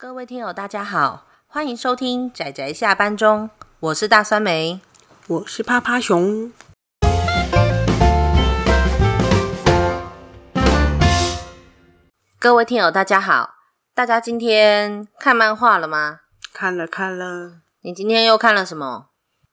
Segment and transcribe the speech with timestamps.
[0.00, 3.50] 各位听友，大家好，欢迎收听仔仔下班中，
[3.80, 4.80] 我是大酸梅，
[5.26, 6.52] 我是趴趴熊。
[12.38, 13.54] 各位听友，大家好，
[13.92, 16.20] 大家今天看漫画了吗？
[16.52, 17.62] 看了看了。
[17.80, 19.08] 你今天又看了什么？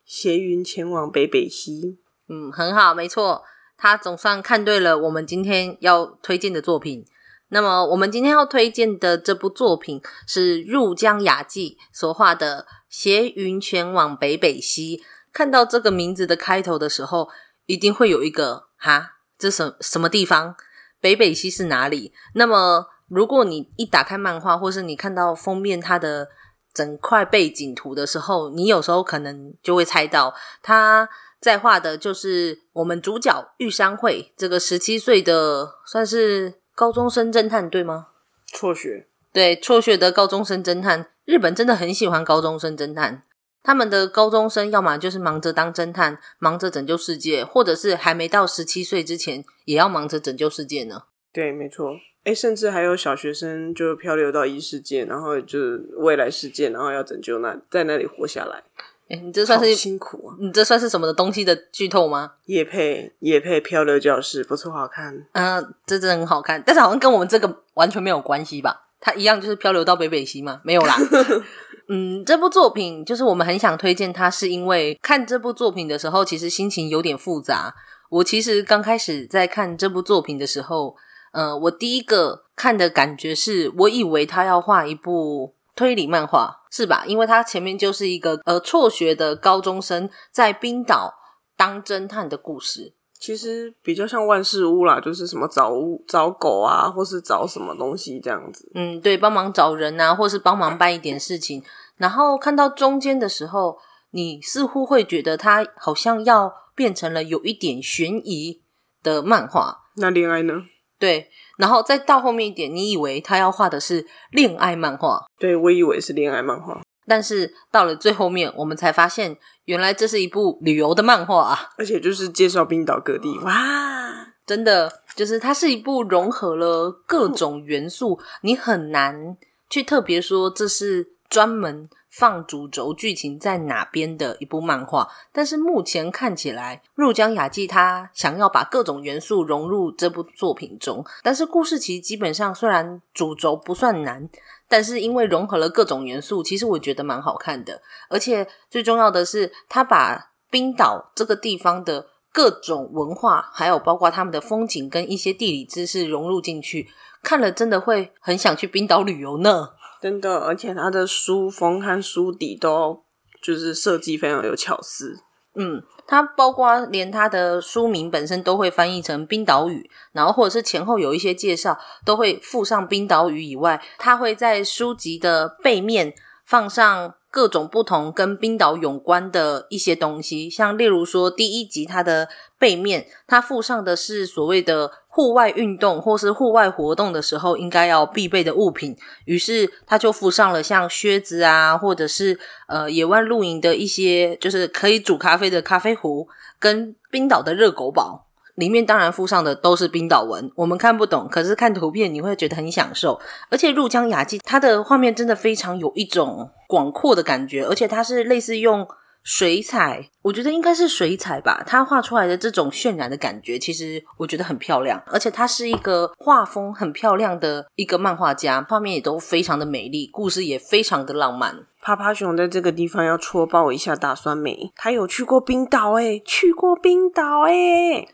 [0.05, 1.97] 斜云前往北北西。
[2.29, 3.43] 嗯，很好，没错，
[3.75, 7.07] 他总算看对了我们今天要推荐的作品。
[7.49, 14.97] 那么，我们今天要推荐的这部作品是入江雅纪所画的《斜云前往北北西》。
[15.31, 17.29] 看到这个名字的开头的时候，
[17.67, 20.55] 一定会有一个哈，这什什么地方？
[20.99, 22.13] 北北西是哪里？
[22.33, 26.29] 那么，如果你一打开漫画，或是你看到封面它的
[26.73, 31.07] 整块背景图的时候，你有时候可能就会猜到，他
[31.39, 36.64] 在画的就是我们主角玉山会这个十七岁的，算是。
[36.75, 38.07] 高中生侦探对吗？
[38.51, 41.07] 辍学对，辍学的高中生侦探。
[41.23, 43.23] 日本真的很喜欢高中生侦探，
[43.63, 51.03] 他们的高中生要么就是忙着当侦探，忙着拯救世界，或者是还没到十七岁之前也要忙着拯救世界呢。
[51.31, 51.95] 对，没错。
[52.25, 58.63] 诶，甚至还有小学生就漂流到异世界，然后就是未来世界，然后要拯救那在那里活下来。
[59.07, 60.35] 诶，你这算是辛苦啊！
[60.39, 62.31] 你这算是什么的东西的剧透吗？
[62.45, 65.13] 业配业配漂流教室不错，好看。
[65.33, 68.87] 嗯、呃，这真的很好看，但是好像跟我们这个完全没有关系吧？
[68.99, 70.59] 它一样就是漂流到北北西吗？
[70.63, 70.95] 没有啦。
[71.87, 77.75] 嗯，这部作品就是我们很想推荐它，是因为看这部作品的时候，其实心情有点复杂。
[78.09, 80.95] 我其实刚开始在看这部作品的时候，
[81.31, 85.53] 呃，我第一个看的感觉是我以为他要画一部。
[85.77, 87.05] 推理漫画是吧？
[87.07, 91.13] 因为他前面就是一个呃辍学的高中生在冰岛
[91.55, 95.71] 当侦探的故事，其实比较像万事屋啦，就是什么找
[96.05, 98.69] 找狗啊，或是找什么东西这样子。
[98.75, 101.63] 嗯，对，帮忙找人啊，或是帮忙办一点事情。
[101.95, 103.77] 然后看到中间的时候，
[104.11, 108.61] 你似乎会觉得他好像要变成了有一点悬疑
[109.01, 109.85] 的漫画。
[109.95, 110.63] 那恋爱呢？
[110.99, 111.29] 对。
[111.57, 115.25] 然后再到后面一点，你以为他要画的是恋爱漫画？
[115.39, 121.69] 对，我以为是恋爱漫画，但是到了最后面，我们才发现，原来这是一部旅游的漫画啊！
[121.77, 129.37] 而且就是介绍冰岛各地，哇，真的就是它是一部融合了各种元素，你很难
[129.69, 131.89] 去特别说这是专门。
[132.17, 144.29] 放主轴剧情在哪边的一部漫画，但是目前看起来，入江雅纪他想要把各种元素融入这部作品中，但是故事其实基本上虽然主轴不算难，
[144.69, 147.81] 但是因为融合了各种元素，其实我觉得蛮好看的。
[148.09, 156.87] 而且最重要的是，他把冰岛这个地方的各种文化，还有包括他们的风景跟一些地理知识融入进去，
[157.21, 159.71] 看了真的会很想去冰岛旅游呢。
[160.01, 163.03] 真的，而且它的书封和书底都
[163.41, 165.17] 就是设计非常有巧思。
[165.55, 176.13] 嗯，它包括连它的书名本身都会翻译成冰岛语，然后或者是前后有一些介绍都会附上冰岛语以外，它会在书籍的背面
[176.45, 182.27] 放上各种不同跟冰岛有关的一些东西，像例如说第一集它的
[182.59, 184.91] 背面，它附上的是所谓的。
[185.15, 188.93] 户外运动或是户外活动的时候，应该要必备的物品。
[189.23, 192.37] 于是他就附上了像靴子啊，或者是
[192.67, 196.27] 呃野外露营的一些，就是可以煮咖啡的咖啡壶，
[196.59, 198.25] 跟冰岛的热狗堡。
[198.55, 203.17] 里面当然附上的都是冰岛文，我们看不懂，可是看图片你会觉得很享受。
[203.49, 208.85] 而且入江雅纪它的画面真的非常有一种广阔的感觉，而且它是类似用。
[209.25, 211.63] 水彩，我觉得应该是水彩吧。
[211.65, 215.01] 他画出来的这种渲染的感觉，其实我觉得很漂亮。
[215.07, 221.65] 而且他是一个画风很漂亮的一个漫画家，画面也都非常的美丽，故事也非常的浪漫。
[221.81, 228.07] 趴趴熊在这个地方要戳爆一下大酸梅，他有去过冰岛诶，去过冰岛诶。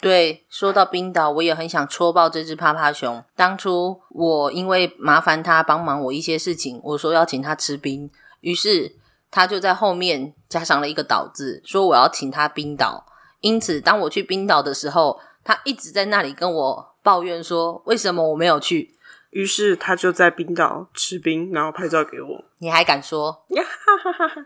[0.00, 3.22] 对，说到冰岛，我也很想戳爆这只趴趴熊。
[3.36, 8.10] 当初我因为麻烦他帮忙我一些事情，我说要请他吃冰，
[8.40, 8.96] 于是。
[9.36, 13.04] 他就在后面加上了一个岛字，说我要请他冰岛。
[13.42, 18.96] 因此，当我去冰岛的时候，他一直在那里跟我抱怨说，为什么我没有去。
[19.28, 22.44] 于是他就在冰岛吃冰，然后拍照给我。
[22.60, 23.44] 你还敢说？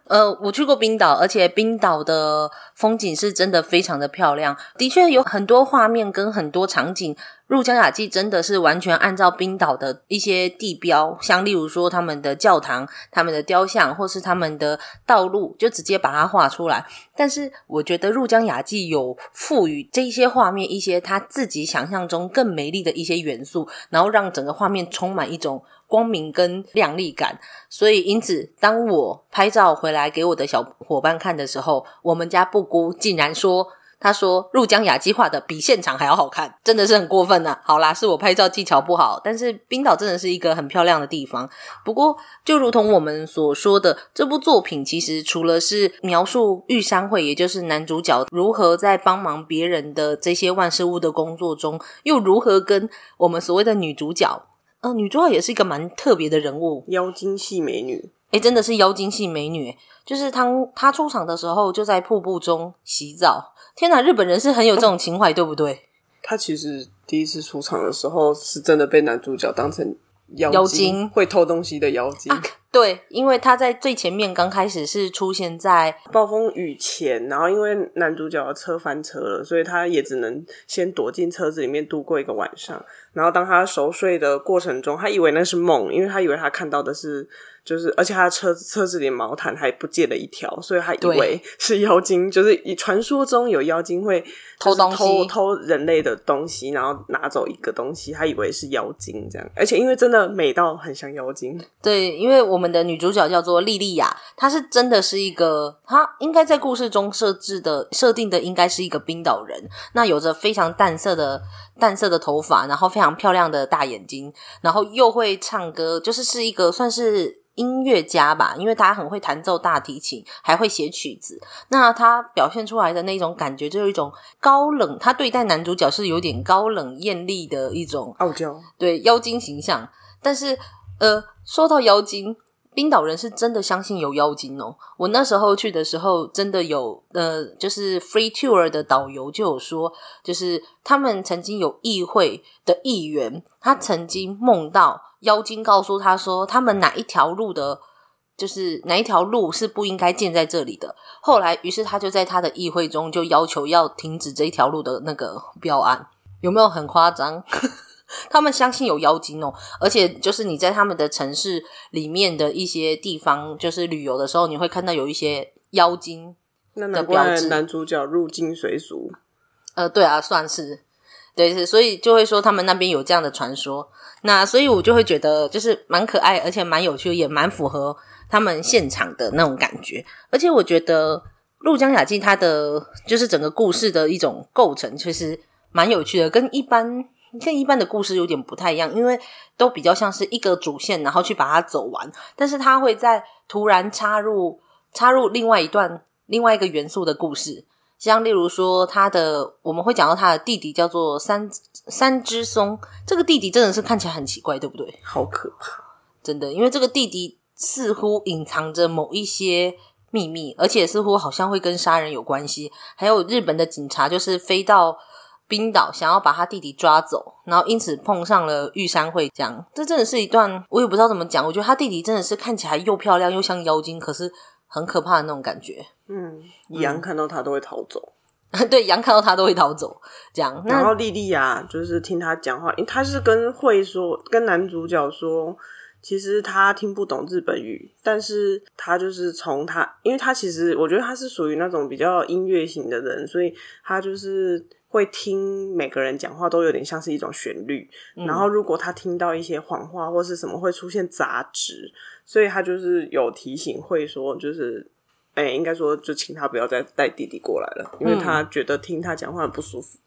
[0.06, 7.16] 呃，我去过冰岛，而且冰岛的风景是真的非常的漂亮，的确有很多画面跟很多场景。
[7.46, 16.86] 入江雅纪真的是完全按照冰岛的一些地标，像例如说他们的教堂、他们的雕像，或是他们的道路，就直接把它画出来。
[17.16, 27.40] 但是我觉得入江雅纪有赋予这些画面一些他自己想象中更美丽的一些元素，然后让整个画面充满一种光明跟亮丽感。
[27.68, 28.99] 所以因此，当我
[29.30, 33.68] 拍照回来给我的小伙伴看的时候，我们家布姑竟然说。
[34.02, 37.60] 他说：“入江雅纪画的比现场还要好看，真的是很过分呐、啊！
[37.62, 41.46] 好啦，是我拍照技巧不好，但是冰岛真的是一个很漂亮的地方。
[41.84, 52.88] 不过，就如同我们所说的，这部作品其实除了是描述玉山会，也就是男主角如何在帮忙别人的这些万事屋的工作中，又如何跟
[53.18, 54.46] 我们所谓的女主角，
[54.80, 58.10] 呃，女主角也是一个蛮特别的人物，妖精系美女。
[58.30, 65.86] 诶，真的是妖精系美女，就是她她出场的时候就在瀑布中洗澡。”天哪，日本人是很有这种情怀，哦、对不对？
[66.22, 69.96] 他其实第一次出场的时候，是真的被男主角当成
[70.36, 72.30] 妖精，妖精会偷东西的妖精。
[72.30, 82.84] 啊、对，因为他在最前面刚开始是出现在暴风雨前，然后因为男主角的车翻车了，所以他也只能先躲进车子里面度过一个晚上。
[83.12, 87.28] 然后当他熟睡的过程中，他以为那是梦，因为他以为他看到的是。
[87.64, 92.30] 就是，而且他的车子车子里毛毯还不见了一条，所以他以为是妖精。
[92.30, 94.24] 就是以传说中有妖精会
[94.58, 99.48] 偷东西，偷偷人类的东西，然后拿走一个东西，他以为是妖精这样。
[99.54, 101.60] 而且因为真的美到很像妖精。
[101.82, 111.40] 对，因为我们的女主角叫做莉莉亚，她是真的是一个，她应该在故事中设置的设定的应该是一个冰岛人，那有着非常淡色的
[111.78, 117.38] 淡色的头发，然后非常漂亮的大眼睛，然后又会唱歌，就是是一个算是。
[117.60, 121.38] 音乐家吧，因为他很会弹奏大提琴，还会写曲子。
[121.68, 124.10] 那他表现出来的那种感觉，就是一种
[124.40, 124.96] 高冷。
[124.98, 129.86] 他对待男主角是有点高冷艳丽的一种傲娇，对妖精形象。
[130.22, 130.58] 但是，
[130.98, 132.34] 呃，说到妖精，
[132.72, 134.76] 冰岛人是真的相信有妖精哦。
[134.96, 139.92] 我那时候去的时候，真的有呃，就是 free tour 的导游就有说，
[140.24, 145.09] 就是他们曾经有议会的议员，他曾经梦到。
[145.20, 147.80] 妖精告诉他说：“他们哪一条路的，
[148.36, 156.08] 就是哪一条路是不应该建在这里的。”后来，于是他就在他的议会中就要求要停止这一条路的那个标案，
[156.40, 157.42] 有没有很夸张？
[158.28, 166.34] 他们相信有妖精哦，而且就是你在他们的城市里面的一些地方，就是旅游的时候，你会看到有一些妖精
[166.74, 166.82] 的标志。
[166.82, 169.12] 那难怪男主角入境随俗。
[169.74, 170.82] 呃，对啊，算是
[171.34, 173.88] 对，是，所以就会说他们那边有这样的传说。
[174.22, 177.96] 那所以，我就会觉得就是蛮可爱，而且蛮有趣，也蛮符合
[178.28, 180.04] 他们现场的那种感觉。
[180.30, 181.22] 而且我觉得
[181.58, 185.40] 入江雅记它的就是整个故事的一种构成，其实
[185.72, 187.02] 蛮有趣的，跟一般
[187.42, 189.18] 跟一般的故事有点不太一样，因为
[189.56, 192.12] 都比较像是一个主线，然后去把它走完。
[192.36, 194.60] 但是它会在突然插入
[194.92, 197.64] 插入另外一段另外一个元素的故事。
[198.00, 204.98] 像例如说，他的我们会讲到他的弟弟叫做三三只松，这个弟弟真的是看起来很奇怪，对不对？
[205.04, 205.84] 好可怕，
[206.22, 209.74] 真的，因为这个弟弟似乎隐藏着某一些
[210.10, 212.72] 秘密，而且似乎好像会跟杀人有关系。
[212.96, 214.96] 还有日本的警察就是飞到
[215.46, 221.44] 冰岛，想要把他弟弟抓走，然后因此碰上了玉山会，这样，这真的是一段我也不知道怎么讲。
[221.44, 224.32] 我觉得他弟弟真的是看起来又漂亮又像妖精，可是。
[224.72, 228.12] 很可怕的那种感觉， 嗯，羊看到他都会逃走，
[228.52, 230.00] 嗯、 对，羊看到他都会逃走，
[230.32, 230.62] 这样。
[230.64, 235.56] 然后莉莉亚就是听他讲话，因为他是跟会说，跟男主角说，
[236.00, 243.52] 其实他听不懂日本语，但是他就是从他，因为他其实我觉得他是属于那种比较音乐型的人，所以
[243.84, 247.88] 他就是会听每个人讲话都有点像是一种旋律。
[248.16, 251.90] 嗯、然后如果他听到一些谎话或是什么，会出现杂质。
[252.26, 254.88] 所以他就是有提醒，会说就是，
[255.34, 259.98] 哎、欸，应该说就请他不要再带弟弟过来了，因为他觉得听他讲话很不舒服。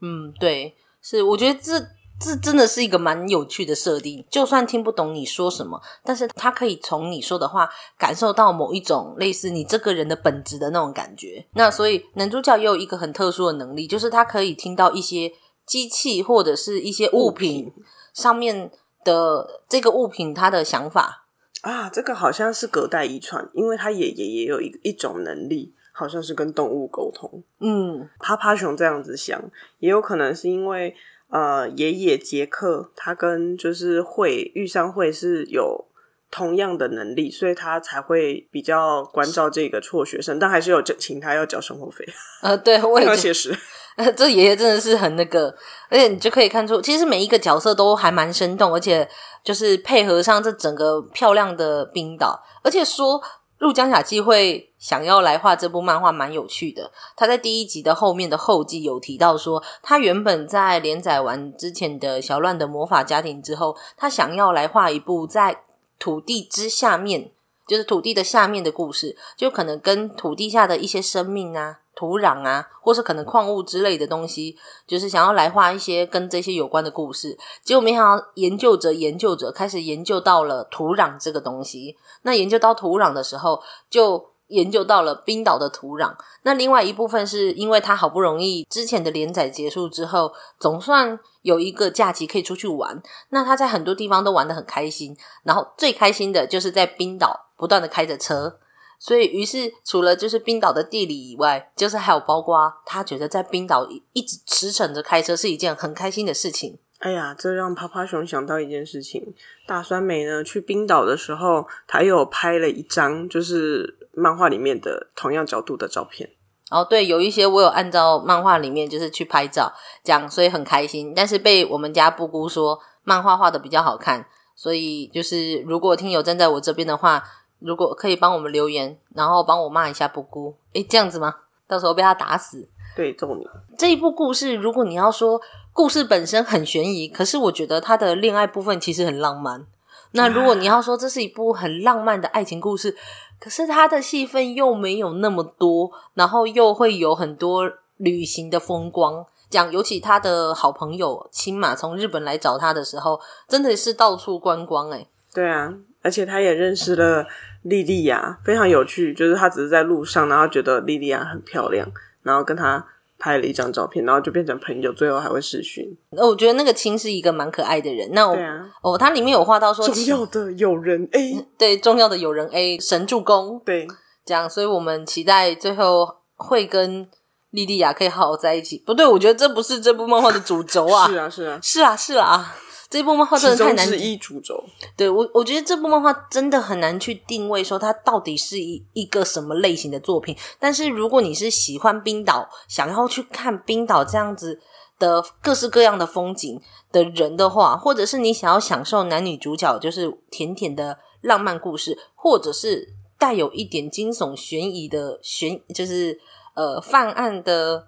[0.00, 1.74] 嗯，对，是，我觉得这
[2.20, 4.24] 这真的是一个蛮有趣的设定。
[4.30, 11.46] 就算听不懂你说什么，但是他可以从你说的话感受到某一种类似你这个人的本质的那种感觉。
[11.54, 15.32] 那所以男主角也有一个很特殊的能力，就是他可以听到一些
[15.64, 17.72] 机器或者是一些物品，
[18.12, 18.70] 上面
[19.04, 21.26] 的这个物品他的想法。
[21.62, 27.42] 啊，这个好像是隔代遗传，因为他爷爷也有一一种能力，好像是跟动物沟通。
[27.58, 29.42] 嗯，趴趴熊这样子想，
[29.78, 30.94] 也有可能是因为
[31.30, 35.86] 呃，爷爷杰克他跟就是会遇上会是有
[36.30, 42.04] 同样的能力，所以他才会比较关照这个辍学生，但还是有请他要交生活费。
[42.42, 43.54] 呃，对，我 也要写实。
[43.96, 45.54] 呃，这爷爷真的是很那个，
[45.90, 49.08] 而且你就可以看出，其实每一个角色都还蛮生动，而且
[49.42, 53.20] 就是配合上这整个漂亮的冰岛，而且说
[53.58, 56.92] 入江雅纪会想要来画这部漫画，蛮有趣的。
[57.16, 65.62] 他在第一集的后面的后记有提到说，他原本在连载完之前的小乱的魔法家庭之后，他想要来画一部在
[65.98, 67.32] 土地之下面，
[67.66, 71.80] 就是土地的下面的故事，就可能跟土地下的一些生命啊。
[71.98, 77.36] 土壤啊，或是可能矿物之类的东西，就是想要来画一些跟这些有关的故事。
[77.64, 81.96] 结果没想到研究者研究者开始研究到了土壤这个东西。
[82.22, 86.14] 那研究到土壤的时候，就研究到了冰岛的土壤。
[86.42, 93.02] 那另外一部分是因为他好不容易之前的连载结束之后，总算有一个假期可以出去玩。
[93.30, 98.60] 那他在很多地方都玩得很开心，然后最开心的就是在冰岛不断的开着车。
[99.00, 106.78] 所以，于是除了就是冰岛的地理以外，就是还有包括他觉得在冰岛一直驰骋着开车是一件很开心的事情。
[106.98, 109.32] 哎呀，这让趴趴熊想到一件事情：
[109.68, 116.28] 大酸梅呢去冰岛的时候，他又拍了一张就是漫画里面的同样角度的照片。
[116.70, 121.14] 哦，对，有一些我有按照漫画里面就是去拍照，这样所以很开心。
[121.14, 124.26] 但是被我们家布姑说漫画画的比较好看，
[124.56, 127.22] 所以就是如果听友站在我这边的话。
[127.58, 131.34] 如果可以帮我们留言，然后帮我骂一下布姑，诶，这样子吗？
[131.66, 133.46] 到时候被他打死，对，揍你。
[133.76, 135.40] 这一部故事，如果你要说
[135.72, 139.66] 故事本身很悬疑，可是我觉得他的恋爱部分其实很浪漫。
[140.12, 142.96] 那如果你要说这是一部很浪漫的爱情故事，
[143.38, 149.26] 可是他的戏份又没有那么多，然后又会有很多旅行的风光。
[149.50, 155.06] 讲尤其他的好朋友青马从日本来找他的时候，真的是到处观光诶。
[155.34, 157.26] 对啊，而且他也认识了。
[157.62, 161.86] 莉莉亚非常有趣，就是他只是在路上，然后觉得莉莉亚很漂亮，
[162.22, 162.84] 然后跟他
[163.18, 165.84] 拍了一张照片，然后就变成朋友，最后还会视讯。
[166.10, 168.08] 那我觉得那个青是一个蛮可爱的人。
[168.12, 168.36] 那我，
[168.82, 173.88] 哦，他里面有画到说重要的友人 A，对，重要的友人 A 神助攻，对，
[174.24, 177.08] 这样，所以我们期待最后会跟
[177.50, 178.80] 莉莉亚可以好好在一起。
[178.86, 182.54] 不对，我觉得这不是这部漫画的主轴啊，是啊，是啊，是啊，是啊。
[182.90, 184.64] 这部漫画真的太难，其中之一主轴。
[184.96, 190.34] 对，我，我觉得这部漫画真的很难去定位，说它到底是一一个什么类型的作品。
[190.58, 194.58] 但是如果你是喜欢冰岛，想要去看冰岛这样子
[194.98, 196.58] 的各式各样的风景
[196.90, 206.18] 的人的话，或者是你想要享受男女主角就是甜甜的浪漫故事，或者是带有一点惊悚悬疑的悬，就是
[206.54, 207.86] 呃犯案的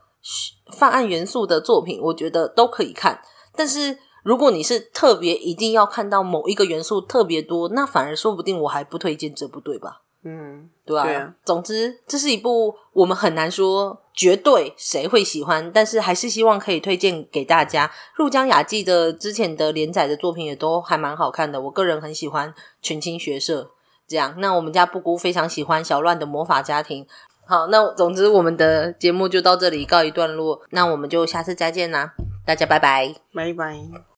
[0.71, 3.23] 犯案元素的作品，我觉得都可以看。
[3.57, 3.97] 但是。
[4.22, 10.02] 如果你是特别一定要看到某一个元素特别多，那反而说不定我还不推荐这部，对吧？
[10.22, 11.04] 嗯，对吧？
[11.04, 11.34] 对啊。
[11.44, 17.90] 总之，这是一部我们很难说绝对谁会喜欢，但是还是希望可以推荐给大家。
[18.14, 23.70] 入江雅纪的之前的连载的作品也都还蛮好看的，我个人很喜欢群青学社
[24.06, 24.34] 这样。
[24.36, 27.06] 那我们家布姑非常喜欢小乱的魔法家庭。
[27.46, 32.12] 好，那总之我们的节目就到这里告一段落，那我们就下次再见啦，
[32.44, 34.09] 大家拜拜，拜拜。